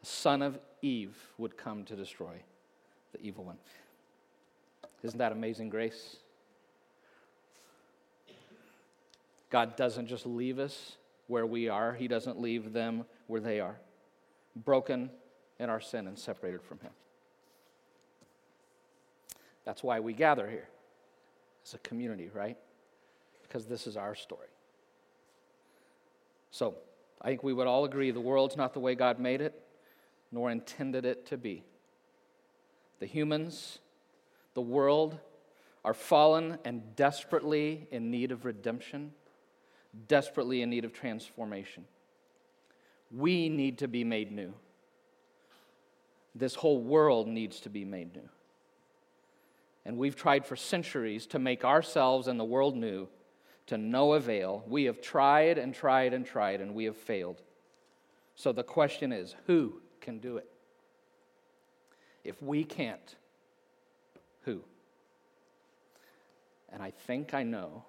[0.04, 2.36] Son of Eve would come to destroy
[3.14, 3.58] the evil one.
[5.02, 6.18] Isn't that amazing grace?
[9.50, 10.98] God doesn't just leave us
[11.28, 13.78] where we are, He doesn't leave them where they are,
[14.56, 15.10] broken
[15.60, 16.92] in our sin and separated from Him.
[19.64, 20.68] That's why we gather here
[21.66, 22.58] as a community, right?
[23.44, 24.48] Because this is our story.
[26.52, 26.76] So,
[27.22, 29.63] I think we would all agree the world's not the way God made it,
[30.34, 31.64] nor intended it to be.
[33.00, 33.80] The humans,
[34.56, 35.20] the world,
[35.86, 39.14] are fallen and desperately in need of redemption,
[40.08, 41.86] desperately in need of transformation.
[43.12, 44.54] We need to be made new.
[46.34, 48.30] This whole world needs to be made new.
[49.86, 53.08] And we've tried for centuries to make ourselves and the world new
[53.68, 54.64] to no avail.
[54.68, 57.42] We have tried and tried and tried, and we have failed.
[58.36, 60.48] So the question is who can do it?
[62.24, 63.16] If we can't,
[64.44, 64.62] who?
[66.72, 67.84] And I think I know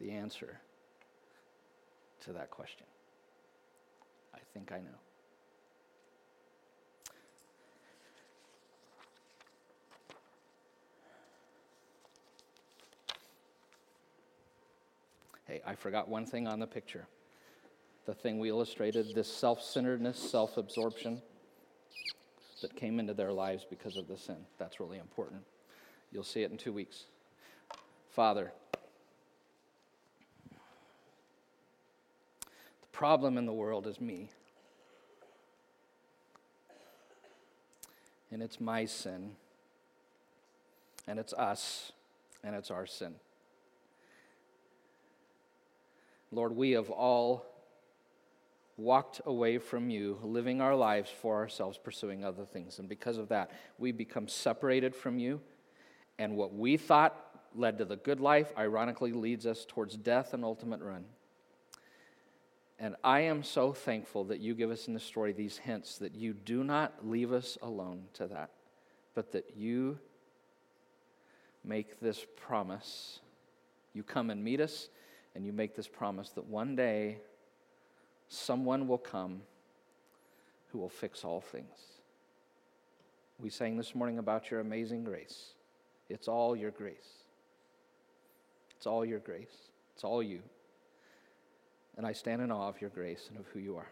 [0.00, 0.58] the answer
[2.24, 2.86] to that question.
[4.34, 4.98] I think I know.
[15.46, 17.06] Hey, I forgot one thing on the picture.
[18.06, 21.22] The thing we illustrated this self centeredness, self absorption
[22.60, 24.36] that came into their lives because of the sin.
[24.58, 25.42] That's really important.
[26.12, 27.04] You'll see it in two weeks.
[28.10, 28.52] Father,
[30.50, 30.56] the
[32.92, 34.30] problem in the world is me.
[38.30, 39.32] And it's my sin.
[41.06, 41.92] And it's us.
[42.42, 43.14] And it's our sin.
[46.32, 47.46] Lord, we have all
[48.76, 52.78] walked away from you, living our lives for ourselves, pursuing other things.
[52.78, 55.40] And because of that, we become separated from you.
[56.18, 57.16] And what we thought
[57.54, 61.04] led to the good life, ironically, leads us towards death and ultimate ruin.
[62.78, 66.14] And I am so thankful that you give us in the story these hints that
[66.14, 68.50] you do not leave us alone to that,
[69.14, 69.98] but that you
[71.64, 73.20] make this promise.
[73.92, 74.88] You come and meet us
[75.36, 77.18] and you make this promise that one day
[78.28, 79.42] someone will come
[80.68, 81.78] who will fix all things.
[83.38, 85.54] We sang this morning about your amazing grace.
[86.08, 87.24] It's all your grace.
[88.76, 89.70] It's all your grace.
[89.94, 90.40] It's all you.
[91.96, 93.88] And I stand in awe of your grace and of who you are.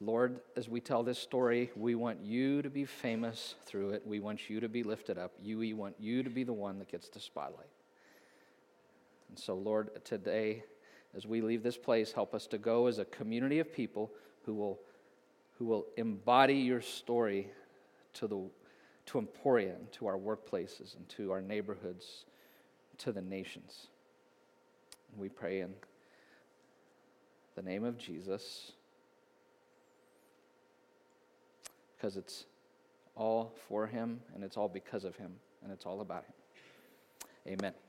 [0.00, 4.02] Lord, as we tell this story, we want you to be famous through it.
[4.04, 5.32] We want you to be lifted up.
[5.42, 7.68] You, we want you to be the one that gets the spotlight.
[9.28, 10.64] And so, Lord, today,
[11.16, 14.10] as we leave this place, help us to go as a community of people
[14.44, 14.80] who will,
[15.58, 17.48] who will embody your story
[18.14, 18.40] to, the,
[19.06, 22.24] to Emporia, and to our workplaces, and to our neighborhoods,
[22.98, 23.88] to the nations.
[25.12, 25.74] And we pray in
[27.54, 28.72] the name of Jesus
[31.96, 32.44] because it's
[33.16, 37.54] all for him and it's all because of him and it's all about him.
[37.58, 37.83] Amen.